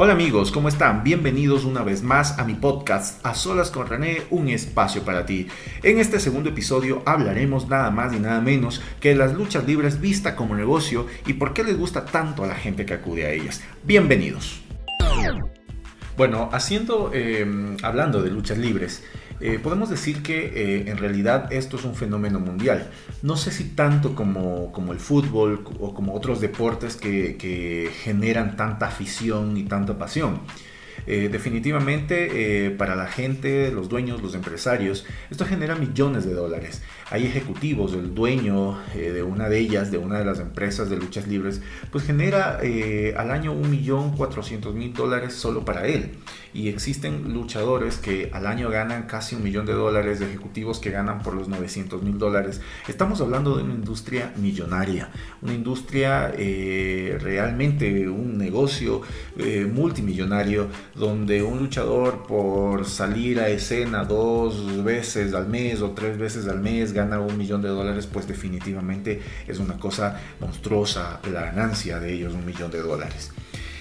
[0.00, 1.02] Hola amigos, ¿cómo están?
[1.02, 5.48] Bienvenidos una vez más a mi podcast A Solas con René, un espacio para ti.
[5.82, 10.00] En este segundo episodio hablaremos nada más y nada menos que de las luchas libres
[10.00, 13.32] vista como negocio y por qué les gusta tanto a la gente que acude a
[13.32, 13.60] ellas.
[13.82, 14.60] Bienvenidos.
[16.16, 17.44] Bueno, haciendo, eh,
[17.82, 19.02] hablando de luchas libres,
[19.40, 22.90] eh, podemos decir que eh, en realidad esto es un fenómeno mundial.
[23.22, 28.86] No sé si tanto como, como el fútbol o como otros deportes que, generan tanta
[28.86, 30.40] afición y tanta pasión.
[31.06, 36.82] Eh, definitivamente para la gente, los dueños, los empresarios, esto genera millones de dólares.
[37.10, 40.96] Hay ejecutivos, el dueño eh, de una de ellas, de una de las empresas de
[40.96, 42.60] luchas libres, pues genera
[43.16, 46.10] al año un millón cuatrocientos mil dólares solo para él.
[46.52, 50.90] Y existen luchadores que al año ganan casi un millón de dólares, de ejecutivos que
[50.90, 52.60] ganan por los 900 mil dólares.
[52.88, 55.10] Estamos hablando de una industria millonaria,
[55.42, 59.02] una industria realmente un negocio
[59.72, 66.46] multimillonario donde un luchador por salir a escena dos veces al mes o tres veces
[66.48, 72.00] al mes gana un millón de dólares, pues definitivamente es una cosa monstruosa la ganancia
[72.00, 73.30] de ellos, un millón de dólares.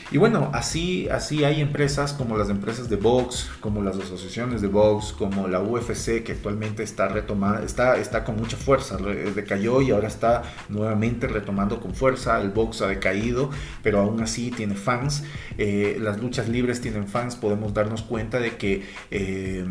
[0.10, 4.70] Y bueno, así, así hay empresas como las empresas de box, como las asociaciones de
[4.70, 9.92] box, como la UFC que actualmente está retomada, está, está con mucha fuerza, decayó y
[9.92, 13.50] ahora está nuevamente retomando con fuerza, el box ha decaído,
[13.84, 15.26] pero aún así tiene fans,
[15.58, 19.66] eh, las luchas libres tienen fans, podemos darnos cuenta de que eh,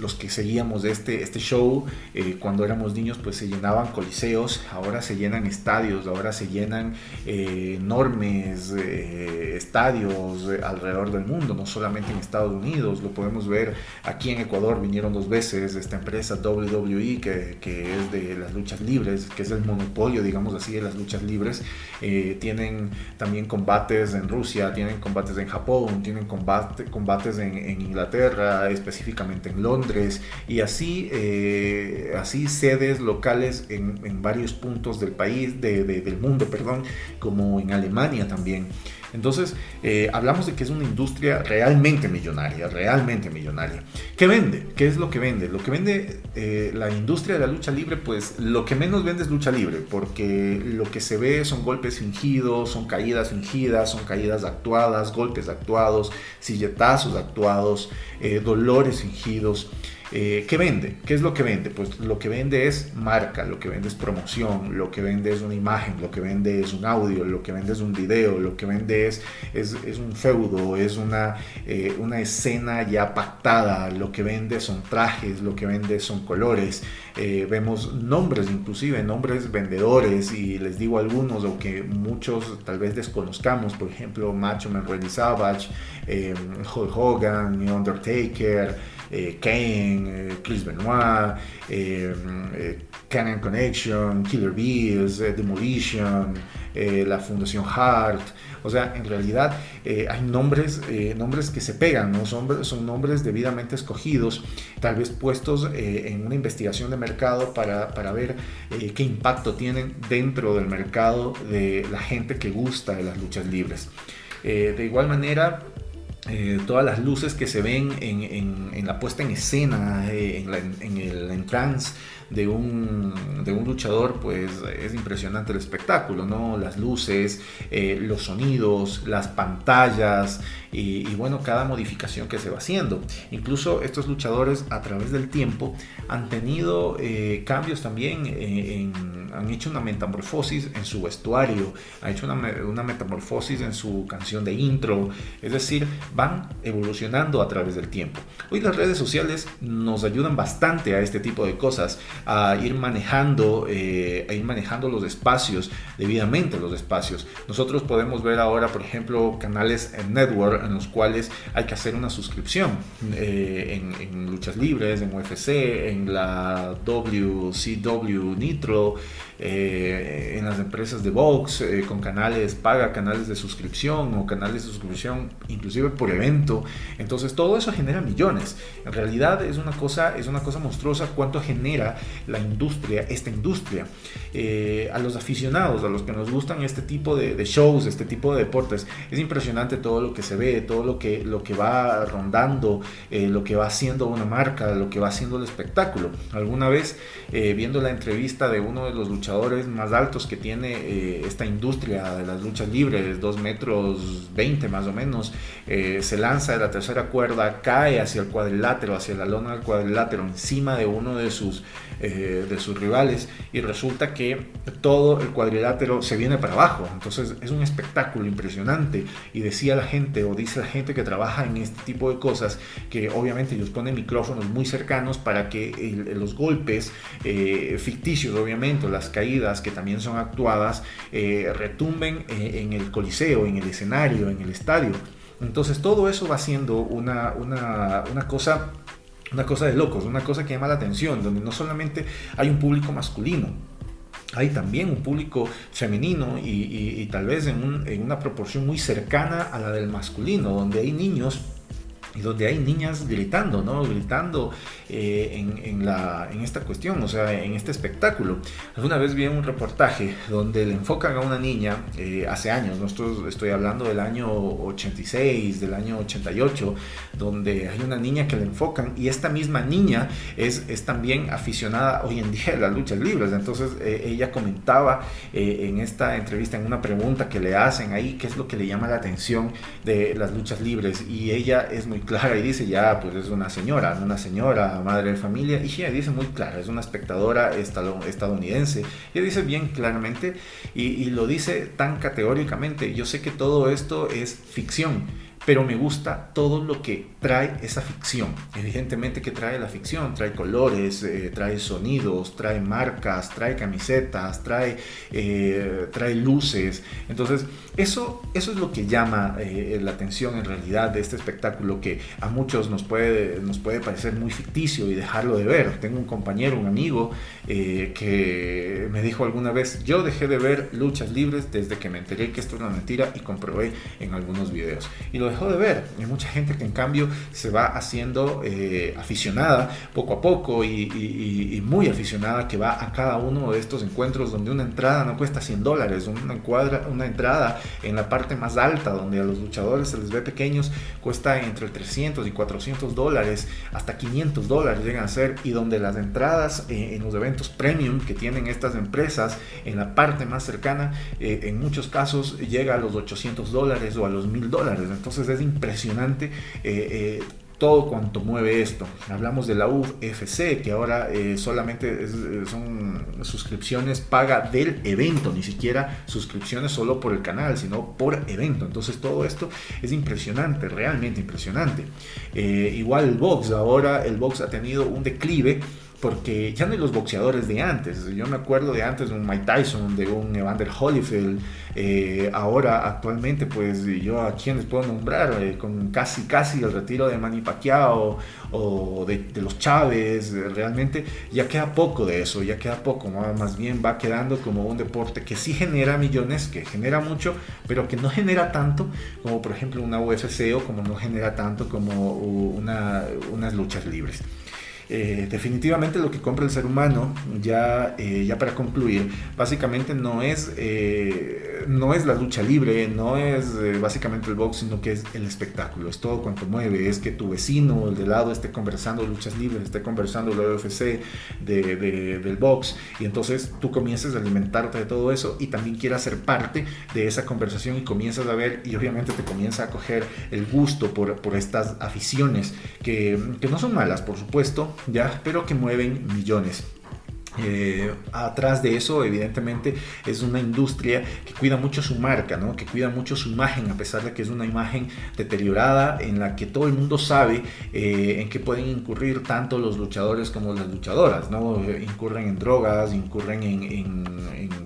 [0.00, 5.00] los que seguíamos este, este show eh, cuando éramos niños pues se llenaban coliseos, ahora
[5.00, 12.16] se llenan estadios, ahora se llenan enormes estadios, estadios alrededor del mundo, no solamente en
[12.16, 13.74] Estados Unidos, lo podemos ver
[14.04, 18.80] aquí en Ecuador, vinieron dos veces esta empresa WWE, que, que es de las luchas
[18.80, 21.62] libres, que es el monopolio, digamos así, de las luchas libres,
[22.00, 27.82] eh, tienen también combates en Rusia, tienen combates en Japón, tienen combate, combates en, en,
[27.82, 35.12] Inglaterra, específicamente en Londres, y así, eh, así sedes locales en, en, varios puntos del
[35.12, 36.84] país, de, de, del mundo, perdón,
[37.18, 38.68] como en Alemania también.
[39.12, 43.82] Entonces, eh, hablamos de que es una industria realmente millonaria, realmente millonaria.
[44.16, 44.66] ¿Qué vende?
[44.76, 45.48] ¿Qué es lo que vende?
[45.48, 49.22] Lo que vende eh, la industria de la lucha libre, pues lo que menos vende
[49.22, 54.04] es lucha libre, porque lo que se ve son golpes fingidos, son caídas fingidas, son
[54.04, 57.90] caídas actuadas, golpes actuados, silletazos actuados,
[58.20, 59.70] eh, dolores fingidos.
[60.12, 60.96] Eh, ¿Qué vende?
[61.04, 61.70] ¿Qué es lo que vende?
[61.70, 65.40] Pues lo que vende es marca, lo que vende es promoción, lo que vende es
[65.40, 68.56] una imagen, lo que vende es un audio, lo que vende es un video, lo
[68.56, 69.22] que vende es,
[69.52, 75.40] es, un feudo, es una, eh, una escena ya pactada, lo que vende son trajes,
[75.40, 76.84] lo que vende son colores,
[77.16, 82.94] eh, vemos nombres inclusive, nombres vendedores y les digo algunos o que muchos tal vez
[82.94, 85.68] desconozcamos, por ejemplo Macho Man Randy Savage,
[86.06, 88.76] Hulk Hogan, Undertaker,
[89.10, 91.36] eh, Kane, eh, Chris Benoit,
[91.68, 92.78] eh,
[93.08, 96.34] Canon Connection, Killer Bees, Demolition,
[96.74, 98.20] la Fundación Hart.
[98.62, 100.82] O sea, en realidad hay nombres,
[101.16, 102.26] nombres que se pegan, ¿no?
[102.26, 104.44] son, nombres debidamente escogidos,
[104.80, 108.34] tal vez puestos en una investigación de mercado para, para ver
[108.94, 113.88] qué impacto tienen dentro del mercado de la gente que gusta de las luchas libres.
[114.42, 115.62] de igual manera,
[116.28, 120.44] eh, todas las luces que se ven en, la puesta en escena, eh,
[120.80, 121.94] en, el entrance
[122.30, 124.50] de un, de un, luchador, pues
[124.80, 126.56] es impresionante el espectáculo, ¿no?
[126.56, 130.40] Las luces, eh, los sonidos, las pantallas
[130.72, 133.00] y, bueno, cada modificación que se va haciendo.
[133.30, 135.76] Incluso estos luchadores a través del tiempo
[136.08, 136.96] han tenido
[137.44, 139.05] cambios también,
[139.36, 144.52] han hecho una metamorfosis en su vestuario, han hecho una, metamorfosis en su canción de
[144.54, 145.10] intro,
[145.42, 148.20] es decir, van evolucionando a través del tiempo.
[148.50, 153.66] Hoy las redes sociales nos ayudan bastante a este tipo de cosas, a ir manejando,
[153.68, 157.26] eh, a ir manejando los espacios, debidamente los espacios.
[157.48, 161.94] Nosotros podemos ver ahora, por ejemplo, canales en network en los cuales hay que hacer
[161.94, 162.78] una suscripción
[163.14, 165.48] eh, en, luchas libres, en UFC,
[165.88, 168.94] en la WCW Nitro,
[169.38, 174.72] eh, en las empresas de box, con canales paga, canales de suscripción o canales de
[174.72, 176.64] suscripción inclusive por evento.
[176.98, 178.56] Entonces todo eso genera millones.
[178.84, 181.96] En realidad es una cosa, es una cosa monstruosa cuánto genera
[182.26, 183.86] la industria, esta industria.
[184.34, 188.34] Eh, a los aficionados, a los que nos gustan este tipo de, shows, este tipo
[188.34, 192.04] de deportes, es impresionante todo lo que se ve, todo lo que, lo que va
[192.04, 192.80] rondando,
[193.10, 196.10] eh, lo que va haciendo una marca, lo que va haciendo el espectáculo.
[196.32, 196.98] Alguna vez,
[197.32, 202.14] eh, viendo la entrevista de uno de los luchadores más altos que tiene esta industria
[202.14, 205.32] de las luchas libres, 2 metros 20 más o menos,
[205.66, 210.22] se lanza de la tercera cuerda, cae hacia el cuadrilátero, hacia la lona del cuadrilátero,
[210.22, 211.64] encima de uno de sus,
[212.00, 214.46] de sus rivales, y resulta que
[214.80, 216.88] todo el cuadrilátero se viene para abajo.
[216.92, 219.04] Entonces es un espectáculo impresionante.
[219.32, 222.58] Y decía la gente, o dice la gente que trabaja en este tipo de cosas,
[222.90, 226.92] que obviamente ellos ponen micrófonos muy cercanos para que los golpes
[227.24, 230.82] eh, ficticios, obviamente, las caídas que también son actuadas,
[231.12, 234.92] eh, retumben eh, en el coliseo, en el escenario, en el estadio.
[235.40, 238.72] Entonces todo eso va siendo una, una, una cosa
[239.32, 242.06] una cosa de locos, una cosa que llama la atención, donde no solamente
[242.36, 243.48] hay un público masculino,
[244.34, 249.58] hay también un público femenino y, tal vez en, en, una proporción muy cercana a
[249.58, 251.40] la del masculino, donde hay niños
[252.16, 253.82] y donde hay niñas gritando, ¿no?
[253.84, 254.52] Gritando
[254.88, 258.38] eh, en, en, la, en esta cuestión, o sea, en este espectáculo.
[258.74, 262.86] Alguna vez vi un reportaje donde le enfocan a una niña eh, hace años, ¿no?
[263.28, 266.74] estoy hablando del año 86, del año 88,
[267.18, 272.04] donde hay una niña que le enfocan y esta misma niña es, es también aficionada
[272.04, 273.32] hoy en día a las luchas libres.
[273.32, 275.02] Entonces eh, ella comentaba
[275.32, 278.66] en esta entrevista, en una pregunta que le hacen ahí, qué es lo que le
[278.66, 279.52] llama la atención
[279.84, 283.50] de las luchas libres y ella es muy clara y dice, ya, pues es una
[283.50, 288.84] señora, una señora, madre de familia, y ella dice muy clara, es una espectadora estadounidense.
[289.12, 290.34] Ella dice bien claramente
[290.74, 295.04] y, y lo dice tan categóricamente, yo sé que todo esto es ficción
[295.46, 298.30] pero me gusta todo lo que trae esa ficción.
[298.56, 304.76] Evidentemente que trae la ficción, trae colores, eh, trae sonidos, trae marcas, trae camisetas, trae,
[305.12, 306.82] eh, trae luces.
[307.08, 307.46] Entonces,
[307.76, 312.00] eso, eso es lo que llama eh, la atención en realidad de este espectáculo que
[312.20, 315.78] a muchos nos puede, nos puede parecer muy ficticio y dejarlo de ver.
[315.78, 317.12] Tengo un compañero, un amigo,
[317.46, 322.32] que me dijo alguna vez, yo dejé de ver luchas libres desde que me enteré
[322.32, 323.70] que esto es una mentira y comprobé
[324.00, 324.88] en algunos videos.
[325.12, 325.84] Y dejó de ver.
[325.98, 331.62] Hay mucha gente que en cambio se va haciendo eh, aficionada poco a poco y,
[331.66, 335.40] muy aficionada que va a cada uno de estos encuentros donde una entrada no cuesta
[335.40, 339.88] 100 dólares, una, encuadra, una entrada en la parte más alta donde a los luchadores
[339.88, 345.08] se les ve pequeños cuesta entre 300 y 400 dólares hasta 500 dólares llegan a
[345.08, 349.76] ser y donde las entradas eh, en los eventos premium que tienen estas empresas en
[349.76, 354.08] la parte más cercana eh, en muchos casos llega a los 800 dólares o a
[354.08, 356.30] los 1000 dólares entonces es impresionante eh,
[356.64, 357.22] eh,
[357.58, 358.86] todo cuanto mueve esto.
[359.08, 362.06] Hablamos de la UFC, que ahora eh, solamente
[362.46, 368.66] son suscripciones paga del evento, ni siquiera suscripciones solo por el canal, sino por evento.
[368.66, 369.48] Entonces todo esto
[369.80, 371.86] es impresionante, realmente impresionante.
[372.34, 375.60] igual el box, ahora el box ha tenido un declive
[376.00, 378.06] porque ya no hay los boxeadores de antes.
[378.14, 381.40] Yo me acuerdo de antes de un Mike Tyson, de un Evander Holyfield.
[381.74, 387.08] Eh, ahora, actualmente, pues yo a quienes puedo nombrar, eh, con casi casi el retiro
[387.08, 388.18] de Manny Pacquiao
[388.50, 393.82] o de, los Chávez, realmente ya queda poco de eso, ya queda poco, más bien
[393.84, 397.34] va quedando como un deporte que sí genera millones, que genera mucho,
[397.66, 398.88] pero que no genera tanto
[399.22, 404.22] como por ejemplo una UFC o como no genera tanto como una, unas luchas libres.
[404.88, 407.12] Eh, definitivamente lo que compra el ser humano,
[407.42, 413.16] ya, eh, ya para concluir, básicamente no es, eh, no es la lucha libre, no
[413.16, 417.10] es básicamente el box, sino que es el espectáculo, es todo cuanto mueve, es que
[417.10, 421.00] tu vecino, el de lado, esté conversando luchas libres, esté conversando la UFC,
[421.44, 426.02] de, del box, y entonces tú comienzas a alimentarte de todo eso y también quieras
[426.02, 430.04] ser parte de esa conversación y comienzas a ver y obviamente te comienza a coger
[430.30, 435.20] el gusto por, por estas aficiones que, que no son malas, por supuesto, ¿ya?
[435.24, 436.64] pero que mueven millones.
[437.38, 439.74] Eh, atrás de eso, evidentemente,
[440.06, 442.56] es una industria que cuida mucho su marca, ¿no?
[442.56, 446.36] que cuida mucho su imagen, a pesar de que es una imagen deteriorada en la
[446.36, 450.68] que todo el mundo sabe eh, en que pueden incurrir tanto los luchadores como las
[450.68, 451.30] luchadoras.
[451.30, 451.62] ¿no?
[451.80, 454.04] incurren en drogas, incurren en,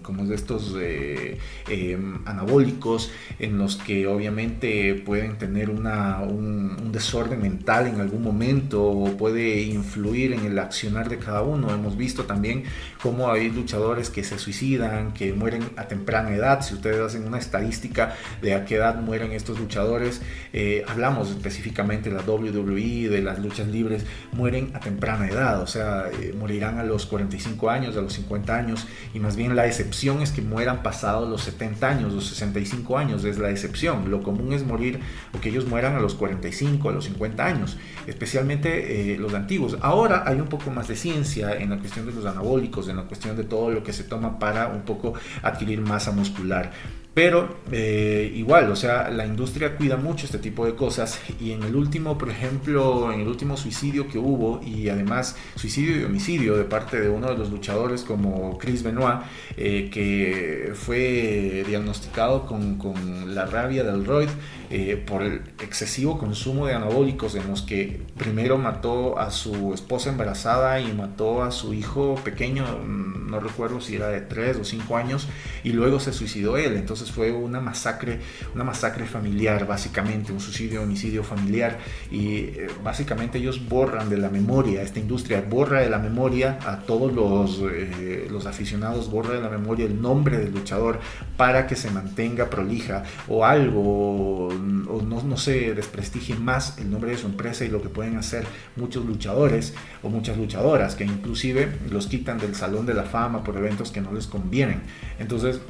[0.03, 6.93] como de estos eh, em, anabólicos, en los que obviamente pueden tener una, un, un
[6.93, 11.73] desorden mental en algún momento o puede influir en el accionar de cada uno.
[11.73, 12.60] Hemos visto también
[13.03, 16.63] cómo hay luchadores que se suicidan, que mueren a temprana edad.
[16.63, 22.11] Si ustedes hacen una estadística de a qué edad mueren estos luchadores, eh, hablamos específicamente
[22.11, 26.79] de la WWE, de las luchas libres, mueren a temprana edad, o sea, eh, morirán
[26.79, 30.43] a los 45 años, a los 50 años, y más bien la excepción es que
[30.43, 34.11] mueran pasados los 70 años, los 65 años, es la excepción.
[34.11, 35.01] Lo común es morir
[35.33, 39.79] o que ellos mueran a los 45, a los 50 años, especialmente eh, los antiguos.
[39.81, 43.05] Ahora hay un poco más de ciencia en la cuestión de los anabólicos, en la
[43.05, 46.73] cuestión de todo lo que se toma para un poco adquirir masa muscular.
[47.13, 51.65] Pero eh, igual, o sea, la industria cuida mucho este tipo de cosas y en
[51.65, 56.57] el último, por ejemplo, en el último suicidio que hubo y además suicidio y homicidio
[56.57, 59.23] de parte de uno de los luchadores como Chris Benoit,
[59.57, 64.29] eh, que fue diagnosticado con, con la rabia del roid
[64.73, 70.11] eh, por el excesivo consumo de anabólicos en los que primero mató a su esposa
[70.11, 74.65] embarazada y mató a su hijo pequeño, mm, no recuerdo si era de 3 o
[74.65, 75.27] 5 años,
[75.65, 76.77] y luego se suicidó él.
[76.77, 78.21] Entonces fue una masacre,
[78.55, 81.79] una masacre familiar, básicamente, un suicidio, homicidio familiar,
[82.11, 86.81] y eh, básicamente ellos borran de la memoria, esta industria borra de la memoria a
[86.81, 91.01] todos los, eh, los aficionados, borra de la memoria el nombre del luchador
[91.37, 97.13] para que se mantenga prolija o algo o no, no se desprestigie más el nombre
[97.13, 98.45] de su empresa y lo que pueden hacer
[98.77, 103.57] muchos luchadores o muchas luchadoras que inclusive los quitan del salón de la fama por
[103.57, 104.83] eventos que no les convienen.
[105.19, 105.61] Entonces,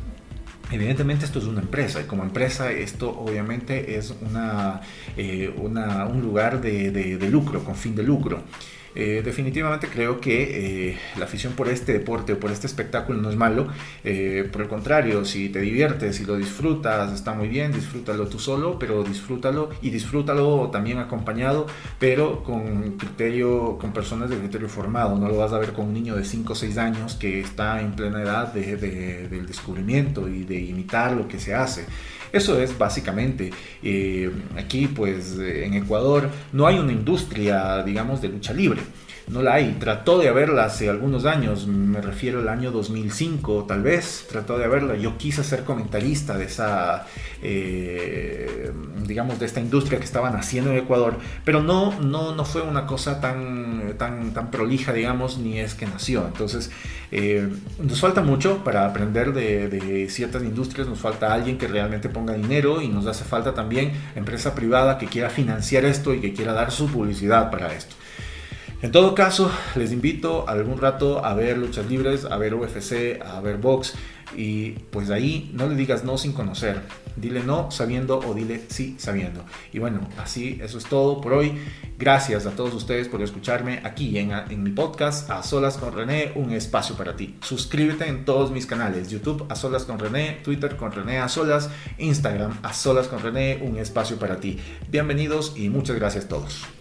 [0.72, 4.80] Evidentemente esto es una empresa y como empresa esto obviamente es una,
[5.16, 8.42] eh, un lugar de lucro, con fin de lucro.
[8.94, 13.30] Eh, definitivamente creo que eh, la afición por este deporte o por este espectáculo no
[13.30, 13.68] es malo.
[14.04, 18.38] Eh, por el contrario, si te diviertes y lo disfrutas, está muy bien, disfrútalo tú
[18.38, 21.66] solo, pero disfrútalo y disfrútalo también acompañado,
[21.98, 25.16] pero con criterio, con personas de criterio formado.
[25.16, 27.80] No lo vas a ver con un niño de 5 o 6 años que está
[27.80, 31.86] en plena edad del descubrimiento y de imitar lo que se hace.
[32.32, 33.50] Eso es básicamente,
[33.82, 38.80] eh, aquí pues en Ecuador no hay una industria, digamos, de lucha libre
[39.28, 39.76] no la hay.
[39.78, 44.64] Trató de haberla hace algunos años, me refiero al año 2005 tal vez, trató de
[44.64, 44.96] haberla.
[44.96, 47.06] Yo quise ser comentarista de esa,
[47.42, 48.72] eh,
[49.06, 52.86] digamos, de esta industria que estaban haciendo en Ecuador, pero no, no, no fue una
[52.86, 56.26] cosa tan, tan, tan prolija, digamos, ni es que nació.
[56.26, 56.70] Entonces,
[57.12, 57.48] eh,
[57.78, 62.34] nos falta mucho para aprender de, de ciertas industrias, nos falta alguien que realmente ponga
[62.34, 66.52] dinero y nos hace falta también empresa privada que quiera financiar esto y que quiera
[66.52, 67.96] dar su publicidad para esto.
[68.82, 73.38] En todo caso, les invito algún rato a ver luchas libres, a ver UFC, a
[73.42, 73.94] ver box
[74.34, 76.80] y pues ahí no le digas no sin conocer.
[77.14, 79.44] Dile no sabiendo o dile sí sabiendo.
[79.74, 81.58] Y bueno, así eso es todo por hoy.
[81.98, 86.32] Gracias a todos ustedes por escucharme aquí en, en mi podcast A Solas con René,
[86.34, 87.36] un espacio para ti.
[87.42, 91.68] Suscríbete en todos mis canales, YouTube A Solas con René, Twitter con René A Solas,
[91.98, 94.58] Instagram A Solas con René, un espacio para ti.
[94.88, 96.79] Bienvenidos y muchas gracias a todos.